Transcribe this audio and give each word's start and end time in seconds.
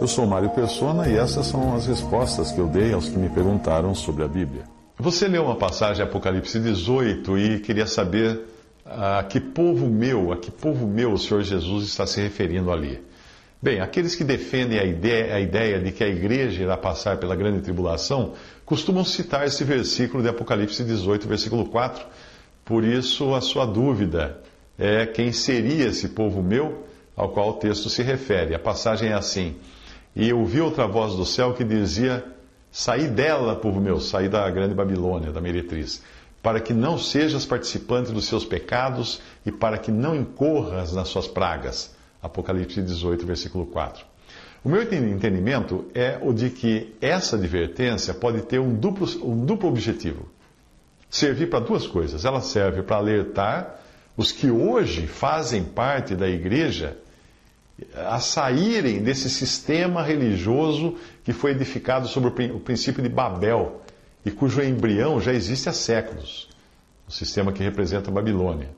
Eu 0.00 0.06
sou 0.06 0.24
Mário 0.28 0.50
Persona 0.50 1.08
e 1.08 1.16
essas 1.16 1.46
são 1.46 1.74
as 1.74 1.86
respostas 1.86 2.52
que 2.52 2.60
eu 2.60 2.68
dei 2.68 2.92
aos 2.92 3.08
que 3.08 3.18
me 3.18 3.28
perguntaram 3.28 3.96
sobre 3.96 4.22
a 4.22 4.28
Bíblia. 4.28 4.62
Você 4.96 5.26
leu 5.26 5.44
uma 5.44 5.56
passagem 5.56 6.04
Apocalipse 6.04 6.60
18 6.60 7.36
e 7.36 7.58
queria 7.58 7.86
saber 7.86 8.40
a 8.86 9.24
que 9.24 9.40
povo 9.40 9.88
meu, 9.88 10.32
a 10.32 10.36
que 10.36 10.52
povo 10.52 10.86
meu 10.86 11.12
o 11.12 11.18
Senhor 11.18 11.42
Jesus 11.42 11.88
está 11.88 12.06
se 12.06 12.20
referindo 12.20 12.70
ali. 12.70 13.02
Bem, 13.60 13.80
aqueles 13.80 14.14
que 14.14 14.22
defendem 14.22 14.78
a 14.78 14.84
ideia, 14.84 15.34
a 15.34 15.40
ideia 15.40 15.80
de 15.80 15.90
que 15.90 16.04
a 16.04 16.08
igreja 16.08 16.62
irá 16.62 16.76
passar 16.76 17.16
pela 17.16 17.34
grande 17.34 17.60
tribulação 17.60 18.34
costumam 18.64 19.04
citar 19.04 19.48
esse 19.48 19.64
versículo 19.64 20.22
de 20.22 20.28
Apocalipse 20.28 20.84
18, 20.84 21.26
versículo 21.26 21.64
4. 21.64 22.06
Por 22.64 22.84
isso, 22.84 23.34
a 23.34 23.40
sua 23.40 23.66
dúvida 23.66 24.38
é 24.78 25.06
quem 25.06 25.32
seria 25.32 25.86
esse 25.86 26.10
povo 26.10 26.40
meu 26.40 26.86
ao 27.16 27.30
qual 27.30 27.48
o 27.50 27.54
texto 27.54 27.90
se 27.90 28.00
refere. 28.00 28.54
A 28.54 28.60
passagem 28.60 29.10
é 29.10 29.14
assim: 29.14 29.56
E 30.14 30.32
ouvi 30.32 30.60
outra 30.60 30.86
voz 30.86 31.14
do 31.14 31.24
céu 31.24 31.54
que 31.54 31.64
dizia: 31.64 32.24
Saí 32.70 33.08
dela, 33.08 33.56
povo 33.56 33.80
meu, 33.80 34.00
saí 34.00 34.28
da 34.28 34.48
grande 34.50 34.74
Babilônia, 34.74 35.32
da 35.32 35.40
meretriz 35.40 36.02
para 36.42 36.60
que 36.60 36.72
não 36.72 36.98
sejas 36.98 37.44
participante 37.44 38.12
dos 38.12 38.26
seus 38.26 38.44
pecados 38.44 39.20
e 39.44 39.50
para 39.50 39.78
que 39.78 39.90
não 39.90 40.14
incorras 40.14 40.92
nas 40.92 41.08
suas 41.08 41.26
pragas. 41.26 41.94
Apocalipse 42.22 42.80
18, 42.80 43.26
versículo 43.26 43.66
4. 43.66 44.04
O 44.64 44.68
meu 44.68 44.82
entendimento 44.82 45.86
é 45.94 46.18
o 46.20 46.32
de 46.32 46.50
que 46.50 46.94
essa 47.00 47.36
advertência 47.36 48.12
pode 48.12 48.42
ter 48.42 48.58
um 48.58 48.74
duplo, 48.74 49.06
um 49.24 49.44
duplo 49.44 49.68
objetivo. 49.68 50.28
Servir 51.08 51.48
para 51.48 51.60
duas 51.60 51.86
coisas. 51.86 52.24
Ela 52.24 52.40
serve 52.40 52.82
para 52.82 52.96
alertar 52.96 53.80
os 54.16 54.32
que 54.32 54.50
hoje 54.50 55.06
fazem 55.06 55.62
parte 55.62 56.14
da 56.14 56.28
igreja 56.28 56.96
a 57.94 58.18
saírem 58.18 59.02
desse 59.02 59.30
sistema 59.30 60.02
religioso 60.02 60.96
que 61.22 61.32
foi 61.32 61.52
edificado 61.52 62.08
sobre 62.08 62.50
o 62.50 62.60
princípio 62.60 63.02
de 63.02 63.08
Babel 63.08 63.82
e 64.24 64.30
cujo 64.30 64.62
embrião 64.62 65.20
já 65.20 65.32
existe 65.32 65.68
há 65.68 65.72
séculos 65.72 66.48
o 67.06 67.12
sistema 67.12 67.52
que 67.52 67.62
representa 67.62 68.10
a 68.10 68.12
Babilônia. 68.12 68.68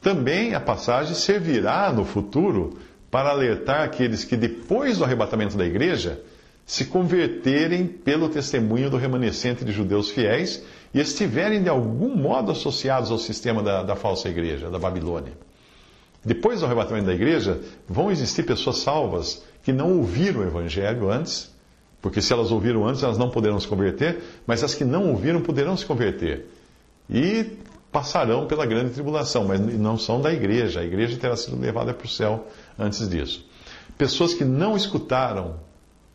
Também 0.00 0.54
a 0.54 0.60
passagem 0.60 1.14
servirá 1.14 1.92
no 1.92 2.04
futuro 2.04 2.78
para 3.10 3.30
alertar 3.30 3.82
aqueles 3.82 4.24
que, 4.24 4.36
depois 4.36 4.98
do 4.98 5.04
arrebatamento 5.04 5.56
da 5.56 5.66
igreja, 5.66 6.22
se 6.64 6.86
converterem 6.86 7.86
pelo 7.86 8.28
testemunho 8.28 8.88
do 8.88 8.96
remanescente 8.96 9.64
de 9.64 9.72
judeus 9.72 10.10
fiéis 10.10 10.62
e 10.94 11.00
estiverem 11.00 11.62
de 11.62 11.68
algum 11.68 12.16
modo 12.16 12.50
associados 12.50 13.10
ao 13.10 13.18
sistema 13.18 13.62
da, 13.62 13.82
da 13.82 13.94
falsa 13.94 14.28
igreja, 14.28 14.70
da 14.70 14.78
Babilônia. 14.78 15.32
Depois 16.26 16.60
do 16.60 16.66
arrebatamento 16.66 17.06
da 17.06 17.14
igreja, 17.14 17.58
vão 17.88 18.10
existir 18.10 18.42
pessoas 18.42 18.78
salvas 18.78 19.42
que 19.62 19.72
não 19.72 19.96
ouviram 19.96 20.40
o 20.40 20.44
evangelho 20.44 21.10
antes 21.10 21.56
porque 22.06 22.22
se 22.22 22.32
elas 22.32 22.52
ouviram 22.52 22.86
antes, 22.86 23.02
elas 23.02 23.18
não 23.18 23.30
poderão 23.30 23.58
se 23.58 23.66
converter, 23.66 24.22
mas 24.46 24.62
as 24.62 24.76
que 24.76 24.84
não 24.84 25.10
ouviram 25.10 25.40
poderão 25.40 25.76
se 25.76 25.84
converter. 25.84 26.46
E 27.10 27.44
passarão 27.90 28.46
pela 28.46 28.64
grande 28.64 28.90
tribulação, 28.90 29.44
mas 29.44 29.58
não 29.58 29.98
são 29.98 30.20
da 30.20 30.32
igreja. 30.32 30.80
A 30.80 30.84
igreja 30.84 31.16
terá 31.16 31.36
sido 31.36 31.58
levada 31.58 31.92
para 31.92 32.04
o 32.04 32.08
céu 32.08 32.46
antes 32.78 33.08
disso. 33.08 33.44
Pessoas 33.98 34.34
que 34.34 34.44
não 34.44 34.76
escutaram 34.76 35.56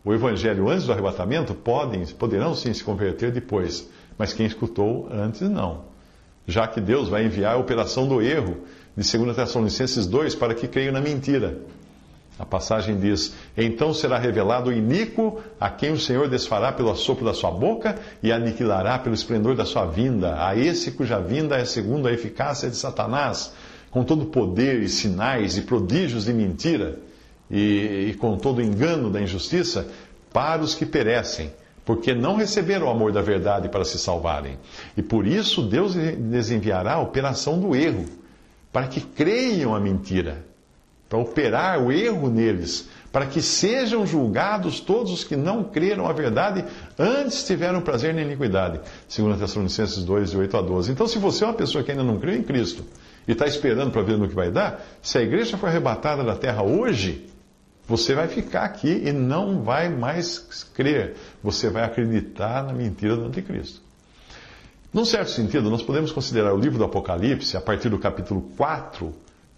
o 0.05 0.13
evangelho 0.13 0.69
antes 0.69 0.85
do 0.85 0.93
arrebatamento 0.93 1.53
podem, 1.53 2.05
poderão 2.05 2.55
sim 2.55 2.73
se 2.73 2.85
converter 2.85 3.29
depois, 3.29 3.89
mas 4.17 4.31
quem 4.31 4.45
escutou 4.45 5.09
antes 5.11 5.41
não. 5.41 5.83
Já 6.47 6.67
que 6.67 6.79
Deus 6.79 7.09
vai 7.09 7.25
enviar 7.25 7.55
a 7.55 7.59
operação 7.59 8.07
do 8.07 8.22
erro 8.22 8.59
de 8.96 9.18
2 9.18 9.35
Tessalonicenses 9.35 10.06
2 10.06 10.35
para 10.35 10.53
que 10.53 10.68
creiam 10.68 10.94
na 10.94 11.02
mentira. 11.02 11.59
A 12.41 12.46
passagem 12.46 12.97
diz: 13.00 13.34
Então 13.56 13.94
será 13.94 14.18
revelado 14.18 14.69
o 14.69 14.74
iníquo 14.74 15.40
a 15.59 15.69
quem 15.69 15.91
o 15.91 16.00
Senhor 16.00 16.28
desfará 16.28 16.72
pelo 16.72 16.90
assopro 16.90 17.24
da 17.24 17.34
sua 17.34 17.52
boca 17.52 18.00
e 18.24 18.31
aniquilará 18.31 18.97
pelo 18.97 19.13
esplendor 19.13 19.56
da 19.56 19.66
sua 19.66 19.85
vinda, 19.85 20.44
a 20.44 20.56
esse 20.56 20.91
cuja 20.91 21.19
vinda 21.19 21.56
é 21.57 21.66
segundo 21.66 22.07
a 22.07 22.12
eficácia 22.12 22.69
de 22.69 22.75
Satanás, 22.75 23.53
com 23.91 24.03
todo 24.03 24.25
poder 24.25 24.81
e 24.81 24.90
sinais 24.90 25.58
e 25.58 25.62
prodígios 25.62 26.25
de 26.25 26.34
mentira, 26.34 26.97
e, 27.50 28.08
e 28.09 28.13
com 28.16 28.38
todo 28.38 28.62
engano 28.62 29.09
da 29.12 29.22
injustiça, 29.22 29.88
para 30.34 30.63
os 30.63 30.73
que 30.73 30.85
perecem, 30.85 31.52
porque 31.85 32.13
não 32.16 32.38
receberam 32.38 32.88
o 32.88 32.90
amor 32.90 33.12
da 33.12 33.22
verdade 33.22 33.69
para 33.69 33.84
se 33.84 34.00
salvarem. 34.00 34.58
E 34.96 35.03
por 35.03 35.28
isso 35.28 35.62
Deus 35.62 35.94
lhes 35.94 36.50
enviará 36.50 36.94
a 36.94 37.02
operação 37.02 37.59
do 37.59 37.75
erro, 37.75 38.06
para 38.71 38.87
que 38.87 39.01
creiam 39.01 39.75
a 39.75 39.79
mentira 39.79 40.51
para 41.11 41.19
operar 41.19 41.77
o 41.83 41.91
erro 41.91 42.29
neles, 42.29 42.87
para 43.11 43.25
que 43.25 43.41
sejam 43.41 44.07
julgados 44.07 44.79
todos 44.79 45.11
os 45.11 45.25
que 45.25 45.35
não 45.35 45.61
creram 45.61 46.07
a 46.07 46.13
verdade, 46.13 46.63
antes 46.97 47.43
tiveram 47.43 47.81
prazer 47.81 48.13
na 48.13 48.21
iniquidade. 48.21 48.79
2 49.13 49.37
Tessalonicenses 49.37 50.05
2, 50.05 50.31
de 50.31 50.37
8 50.37 50.55
a 50.55 50.61
12. 50.61 50.89
Então, 50.89 51.05
se 51.05 51.19
você 51.19 51.43
é 51.43 51.47
uma 51.47 51.53
pessoa 51.53 51.83
que 51.83 51.91
ainda 51.91 52.05
não 52.05 52.17
crê 52.17 52.37
em 52.37 52.43
Cristo 52.43 52.85
e 53.27 53.33
está 53.33 53.45
esperando 53.45 53.91
para 53.91 54.01
ver 54.03 54.17
no 54.17 54.29
que 54.29 54.33
vai 54.33 54.49
dar, 54.49 54.85
se 55.01 55.17
a 55.17 55.21
igreja 55.21 55.57
for 55.57 55.67
arrebatada 55.67 56.23
da 56.23 56.33
terra 56.33 56.63
hoje, 56.63 57.27
você 57.85 58.15
vai 58.15 58.29
ficar 58.29 58.63
aqui 58.63 59.01
e 59.05 59.11
não 59.11 59.63
vai 59.63 59.89
mais 59.89 60.39
crer. 60.73 61.17
Você 61.43 61.69
vai 61.69 61.83
acreditar 61.83 62.63
na 62.63 62.71
mentira 62.71 63.17
do 63.17 63.25
anticristo. 63.25 63.81
Num 64.94 65.06
certo 65.06 65.31
sentido, 65.31 65.69
nós 65.69 65.81
podemos 65.81 66.12
considerar 66.12 66.53
o 66.53 66.59
livro 66.59 66.78
do 66.78 66.84
Apocalipse, 66.84 67.56
a 67.56 67.62
partir 67.62 67.88
do 67.88 67.97
capítulo 67.97 68.41
4, 68.57 69.13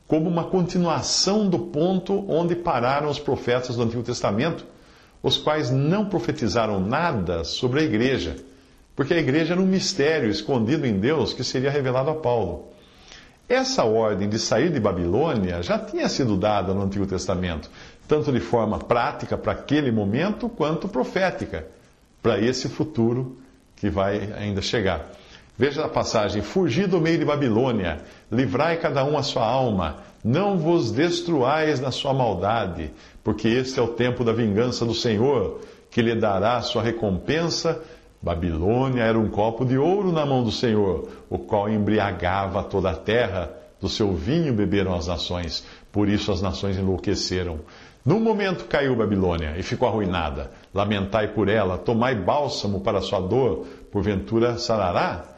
como 0.08 0.30
uma 0.30 0.44
continuação 0.44 1.50
do 1.50 1.58
ponto 1.58 2.24
onde 2.30 2.56
pararam 2.56 3.10
os 3.10 3.18
profetas 3.18 3.76
do 3.76 3.82
Antigo 3.82 4.04
Testamento, 4.04 4.64
os 5.24 5.36
quais 5.36 5.72
não 5.72 6.06
profetizaram 6.06 6.80
nada 6.80 7.44
sobre 7.44 7.80
a 7.80 7.84
igreja, 7.84 8.36
porque 8.96 9.16
a 9.16 9.18
igreja 9.18 9.54
era 9.54 9.62
um 9.62 9.66
mistério 9.66 10.30
escondido 10.30 10.86
em 10.86 11.00
Deus 11.00 11.34
que 11.34 11.44
seria 11.44 11.72
revelado 11.72 12.12
a 12.12 12.16
Paulo. 12.16 12.68
Essa 13.50 13.84
ordem 13.84 14.30
de 14.30 14.38
sair 14.38 14.72
de 14.72 14.80
Babilônia 14.80 15.64
já 15.64 15.80
tinha 15.80 16.08
sido 16.10 16.38
dada 16.38 16.76
no 16.76 16.84
Antigo 16.84 17.08
Testamento, 17.08 17.72
tanto 18.08 18.32
de 18.32 18.40
forma 18.40 18.78
prática 18.78 19.36
para 19.36 19.54
aquele 19.54 19.92
momento, 19.92 20.48
quanto 20.48 20.88
profética 20.88 21.66
para 22.22 22.40
esse 22.40 22.70
futuro 22.70 23.36
que 23.76 23.90
vai 23.90 24.32
ainda 24.38 24.62
chegar. 24.62 25.10
Veja 25.58 25.86
a 25.86 25.90
passagem: 25.90 26.42
Fugi 26.42 26.88
do 26.88 27.00
meio 27.00 27.20
de 27.20 27.26
Babilônia, 27.26 28.02
livrai 28.32 28.78
cada 28.78 29.06
um 29.06 29.18
a 29.18 29.24
sua 29.24 29.46
alma, 29.46 29.98
não 30.24 30.58
vos 30.58 30.92
destruais 30.92 31.80
na 31.80 31.92
sua 31.92 32.14
maldade, 32.14 32.92
porque 33.24 33.48
este 33.48 33.80
é 33.80 33.84
o 33.84 33.90
tempo 33.90 34.24
da 34.24 34.34
vingança 34.34 34.84
do 34.86 34.96
Senhor, 34.96 35.62
que 35.92 36.02
lhe 36.02 36.16
dará 36.16 36.58
a 36.58 36.62
sua 36.62 36.82
recompensa. 36.82 37.80
Babilônia 38.20 39.04
era 39.04 39.20
um 39.20 39.30
copo 39.30 39.66
de 39.66 39.78
ouro 39.78 40.12
na 40.12 40.26
mão 40.26 40.44
do 40.44 40.52
Senhor, 40.52 41.10
o 41.30 41.38
qual 41.38 41.70
embriagava 41.70 42.64
toda 42.64 42.90
a 42.90 42.96
terra. 42.96 43.52
Do 43.80 43.90
seu 43.90 44.14
vinho 44.14 44.54
beberam 44.54 44.96
as 44.96 45.08
nações, 45.08 45.66
por 45.92 46.08
isso 46.08 46.32
as 46.32 46.42
nações 46.42 46.78
enlouqueceram. 46.78 47.60
Num 48.06 48.20
momento 48.20 48.64
caiu 48.66 48.96
Babilônia 48.96 49.56
e 49.58 49.62
ficou 49.62 49.90
arruinada. 49.90 50.52
Lamentai 50.74 51.28
por 51.34 51.50
ela, 51.50 51.78
tomai 51.78 52.16
bálsamo 52.16 52.80
para 52.80 53.02
sua 53.02 53.20
dor, 53.20 53.68
porventura 53.92 54.58
sarará? 54.58 55.33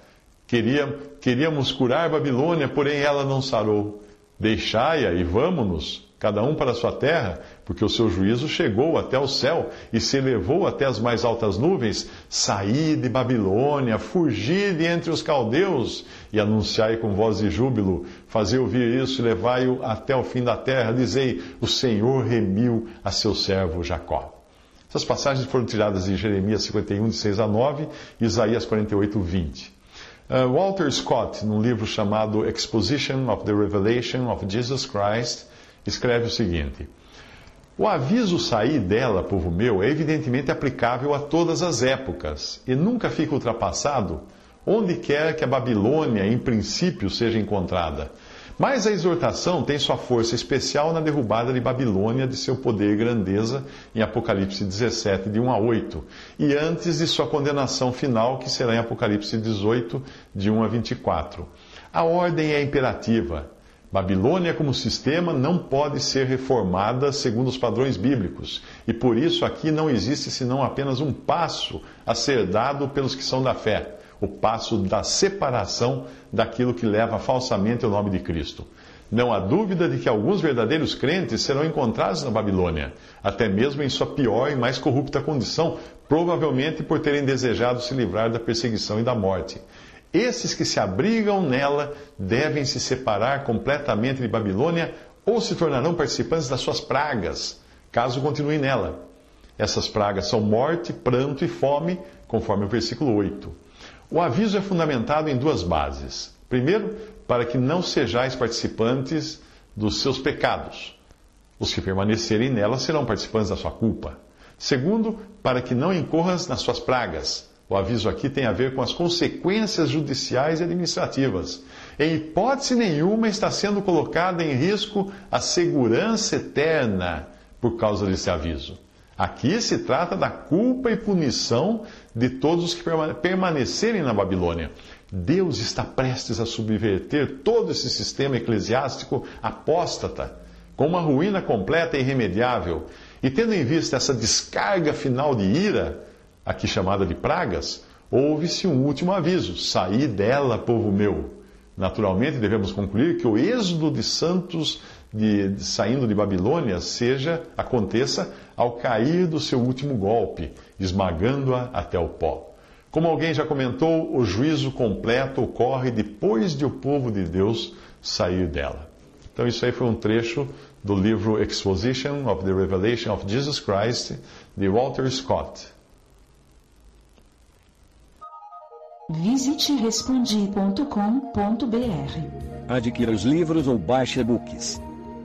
Queríamos 0.47 1.71
curar 1.71 2.09
Babilônia, 2.09 2.68
porém 2.68 3.00
ela 3.00 3.24
não 3.24 3.42
sarou. 3.42 4.03
Deixai-a 4.39 5.13
e 5.13 5.24
vamos-nos, 5.24 6.06
cada 6.19 6.44
um 6.44 6.56
para 6.56 6.71
a 6.71 6.75
sua 6.75 6.92
terra, 6.92 7.39
porque 7.63 7.83
o 7.83 7.89
seu 7.89 8.09
juízo 8.09 8.47
chegou 8.47 8.97
até 8.97 9.18
o 9.18 9.27
céu 9.27 9.69
e 9.94 10.00
se 10.00 10.18
elevou 10.18 10.68
até 10.68 10.86
as 10.86 11.00
mais 11.00 11.24
altas 11.24 11.57
nuvens. 11.57 12.09
Saí 12.30 12.95
de 12.95 13.07
Babilônia, 13.09 13.97
fugi 13.97 14.74
de 14.74 14.86
entre 14.86 15.09
os 15.09 15.21
caldeus 15.21 16.06
e 16.33 16.39
anunciai 16.39 16.98
com 16.98 17.15
voz 17.15 17.38
de 17.39 17.50
júbilo. 17.50 18.06
Fazei 18.27 18.59
ouvir 18.59 19.01
isso 19.01 19.21
e 19.21 19.24
levai-o 19.24 19.83
até 19.83 20.15
o 20.15 20.24
fim 20.24 20.44
da 20.44 20.57
terra. 20.57 20.91
Dizei: 20.91 21.41
O 21.62 21.68
Senhor 21.68 22.25
remiu 22.25 22.88
a 23.03 23.09
seu 23.09 23.33
servo 23.33 23.83
Jacó. 23.83 24.33
Essas 24.89 25.03
passagens 25.03 25.48
foram 25.48 25.65
tiradas 25.65 26.06
de 26.06 26.15
Jeremias 26.15 26.63
51, 26.63 27.09
de 27.09 27.15
6 27.15 27.39
a 27.39 27.48
9 27.48 27.88
e 28.19 28.25
Isaías 28.25 28.65
48, 28.65 29.19
20. 29.19 29.75
Uh, 30.27 30.51
Walter 30.51 30.92
Scott, 30.92 31.45
num 31.45 31.62
livro 31.62 31.86
chamado 31.86 32.48
Exposition 32.48 33.30
of 33.30 33.45
the 33.45 33.54
Revelation 33.54 34.27
of 34.27 34.44
Jesus 34.50 34.83
Christ, 34.86 35.45
escreve 35.86 36.25
o 36.25 36.31
seguinte: 36.31 36.89
O 37.77 37.88
aviso 37.88 38.39
sair 38.39 38.80
dela, 38.80 39.22
povo 39.22 39.51
meu, 39.51 39.83
é 39.83 39.89
evidentemente 39.89 40.50
aplicável 40.50 41.13
a 41.13 41.19
todas 41.19 41.62
as 41.62 41.83
épocas 41.83 42.60
e 42.66 42.74
nunca 42.74 43.10
fica 43.10 43.36
ultrapassado 43.36 44.22
onde 44.66 44.95
quer 44.95 45.36
que 45.36 45.44
a 45.44 45.48
Babilônia, 45.48 46.25
em 46.25 46.39
princípio, 46.39 47.10
seja 47.10 47.38
encontrada. 47.38 48.12
Mas 48.57 48.87
a 48.87 48.91
exortação 48.91 49.63
tem 49.63 49.77
sua 49.77 49.97
força 49.97 50.33
especial 50.33 50.93
na 50.93 51.01
derrubada 51.01 51.51
de 51.51 51.59
Babilônia 51.59 52.25
de 52.25 52.37
seu 52.37 52.55
poder 52.55 52.93
e 52.93 52.95
grandeza, 52.95 53.65
em 53.93 54.01
Apocalipse 54.01 54.63
17, 54.63 55.29
de 55.29 55.41
1 55.41 55.51
a 55.51 55.57
8, 55.57 56.01
e 56.39 56.53
antes 56.53 56.99
de 56.99 57.07
sua 57.07 57.27
condenação 57.27 57.91
final, 57.91 58.39
que 58.39 58.49
será 58.49 58.73
em 58.73 58.77
Apocalipse 58.77 59.37
18, 59.37 60.01
de 60.33 60.49
1 60.49 60.63
a 60.63 60.67
24. 60.69 61.45
A 61.91 62.03
ordem 62.03 62.53
é 62.53 62.61
imperativa. 62.61 63.51
Babilônia, 63.91 64.53
como 64.53 64.73
sistema, 64.73 65.33
não 65.33 65.57
pode 65.57 65.99
ser 65.99 66.25
reformada 66.25 67.11
segundo 67.11 67.49
os 67.49 67.57
padrões 67.57 67.97
bíblicos, 67.97 68.63
e 68.87 68.93
por 68.93 69.17
isso 69.17 69.43
aqui 69.43 69.69
não 69.69 69.89
existe 69.89 70.31
senão 70.31 70.63
apenas 70.63 71.01
um 71.01 71.11
passo 71.11 71.81
a 72.05 72.15
ser 72.15 72.47
dado 72.47 72.87
pelos 72.87 73.15
que 73.15 73.23
são 73.23 73.43
da 73.43 73.53
fé 73.53 73.95
o 74.25 74.27
passo 74.27 74.77
da 74.77 75.04
separação 75.04 76.06
daquilo 76.31 76.74
que 76.74 76.86
leva 76.86 77.19
falsamente 77.19 77.86
o 77.86 77.89
nome 77.89 78.10
de 78.10 78.19
Cristo. 78.19 78.66
Não 79.12 79.31
há 79.31 79.39
dúvida 79.39 79.88
de 79.88 80.00
que 80.00 80.10
alguns 80.10 80.42
verdadeiros 80.42 80.95
crentes 80.95 81.42
serão 81.42 81.63
encontrados 81.63 82.24
na 82.24 82.31
Babilônia, 82.31 82.94
até 83.24 83.48
mesmo 83.48 83.83
em 83.83 83.89
sua 83.89 84.07
pior 84.07 84.51
e 84.51 84.56
mais 84.56 84.77
corrupta 84.77 85.22
condição, 85.22 85.77
provavelmente 86.10 86.83
por 86.83 87.00
terem 87.00 87.24
desejado 87.24 87.81
se 87.81 87.94
livrar 87.94 88.31
da 88.31 88.39
perseguição 88.39 89.00
e 89.00 89.04
da 89.04 89.13
morte. 89.13 89.62
Esses 90.12 90.54
que 90.54 90.66
se 90.66 90.80
abrigam 90.80 91.42
nela 91.42 91.94
devem 92.18 92.66
se 92.66 92.80
separar 92.80 93.44
completamente 93.44 94.22
de 94.22 94.27
Babilônia 94.27 94.94
ou 95.25 95.39
se 95.39 95.56
tornarão 95.56 95.94
participantes 95.94 96.50
das 96.50 96.62
suas 96.62 96.80
pragas, 96.80 97.60
caso 97.92 98.22
continuem 98.22 98.57
nela. 98.57 99.07
Essas 99.57 99.88
pragas 99.88 100.27
são 100.27 100.42
morte, 100.42 100.92
pranto 100.92 101.45
e 101.45 101.48
fome, 101.48 102.00
conforme 102.27 102.66
o 102.66 102.68
versículo 102.69 103.16
8. 103.16 103.64
O 104.09 104.21
aviso 104.21 104.57
é 104.57 104.61
fundamentado 104.61 105.29
em 105.29 105.37
duas 105.37 105.63
bases. 105.63 106.33
Primeiro, 106.47 106.95
para 107.27 107.45
que 107.45 107.57
não 107.57 107.81
sejais 107.81 108.35
participantes 108.35 109.41
dos 109.75 110.01
seus 110.01 110.19
pecados. 110.19 110.97
Os 111.59 111.73
que 111.73 111.81
permanecerem 111.81 112.49
nela 112.49 112.77
serão 112.77 113.05
participantes 113.05 113.49
da 113.49 113.55
sua 113.55 113.71
culpa. 113.71 114.17
Segundo, 114.57 115.19
para 115.41 115.61
que 115.61 115.73
não 115.73 115.93
incorras 115.93 116.47
nas 116.47 116.61
suas 116.61 116.79
pragas. 116.79 117.49
O 117.67 117.75
aviso 117.75 118.07
aqui 118.07 118.29
tem 118.29 118.45
a 118.45 118.51
ver 118.51 118.75
com 118.75 118.81
as 118.81 118.93
consequências 118.93 119.89
judiciais 119.89 120.59
e 120.59 120.63
administrativas. 120.63 121.63
Em 121.97 122.15
hipótese 122.15 122.75
nenhuma 122.75 123.27
está 123.27 123.49
sendo 123.49 123.81
colocada 123.81 124.43
em 124.43 124.53
risco 124.53 125.11
a 125.31 125.39
segurança 125.39 126.35
eterna 126.35 127.27
por 127.59 127.75
causa 127.77 128.05
desse 128.05 128.29
aviso. 128.29 128.84
Aqui 129.17 129.62
se 129.62 129.79
trata 129.79 130.15
da 130.17 130.29
culpa 130.29 130.91
e 130.91 130.97
punição 130.97 131.83
de 132.13 132.29
todos 132.29 132.65
os 132.65 132.73
que 132.73 132.83
permanecerem 133.21 134.01
na 134.01 134.13
Babilônia. 134.13 134.71
Deus 135.09 135.59
está 135.59 135.85
prestes 135.85 136.39
a 136.41 136.45
subverter 136.45 137.39
todo 137.41 137.71
esse 137.71 137.89
sistema 137.89 138.35
eclesiástico 138.35 139.25
apóstata, 139.41 140.38
com 140.75 140.88
uma 140.88 141.00
ruína 141.00 141.41
completa 141.41 141.95
e 141.95 142.01
irremediável. 142.01 142.88
E 143.23 143.29
tendo 143.29 143.53
em 143.53 143.63
vista 143.63 143.95
essa 143.95 144.13
descarga 144.13 144.94
final 144.94 145.33
de 145.33 145.45
ira, 145.45 146.03
aqui 146.45 146.67
chamada 146.67 147.06
de 147.06 147.15
pragas, 147.15 147.85
houve-se 148.12 148.67
um 148.67 148.83
último 148.83 149.13
aviso: 149.13 149.56
saí 149.57 150.07
dela, 150.07 150.57
povo 150.57 150.91
meu. 150.91 151.35
Naturalmente, 151.77 152.38
devemos 152.38 152.71
concluir 152.71 153.17
que 153.17 153.27
o 153.27 153.38
êxodo 153.38 153.91
de 153.91 154.03
santos 154.03 154.81
de, 155.13 155.49
de, 155.49 155.63
saindo 155.63 156.07
de 156.07 156.15
Babilônia 156.15 156.79
seja 156.79 157.43
aconteça 157.57 158.33
ao 158.55 158.73
cair 158.73 159.27
do 159.27 159.39
seu 159.39 159.59
último 159.59 159.95
golpe, 159.95 160.51
esmagando-a 160.79 161.69
até 161.73 161.97
o 161.99 162.07
pó. 162.07 162.51
Como 162.91 163.07
alguém 163.07 163.33
já 163.33 163.45
comentou, 163.45 164.15
o 164.15 164.23
juízo 164.23 164.71
completo 164.71 165.43
ocorre 165.43 165.91
depois 165.91 166.55
de 166.55 166.65
o 166.65 166.69
povo 166.69 167.11
de 167.11 167.23
Deus 167.23 167.73
sair 168.01 168.47
dela. 168.47 168.89
Então, 169.33 169.45
isso 169.45 169.65
aí 169.65 169.73
foi 169.73 169.85
um 169.85 169.95
trecho 169.95 170.47
do 170.81 170.95
livro 170.95 171.41
Exposition 171.41 172.25
of 172.25 172.45
the 172.45 172.53
Revelation 172.53 173.11
of 173.13 173.25
Jesus 173.27 173.59
Christ, 173.59 174.13
de 174.55 174.69
Walter 174.69 175.11
Scott. 175.11 175.67
Visite 179.09 179.73
respondi.com.br. 179.73 180.85
Adquira 182.67 183.11
os 183.11 183.23
livros 183.23 183.67
ou 183.67 183.77
baixe 183.77 184.19
e-books. 184.21 184.81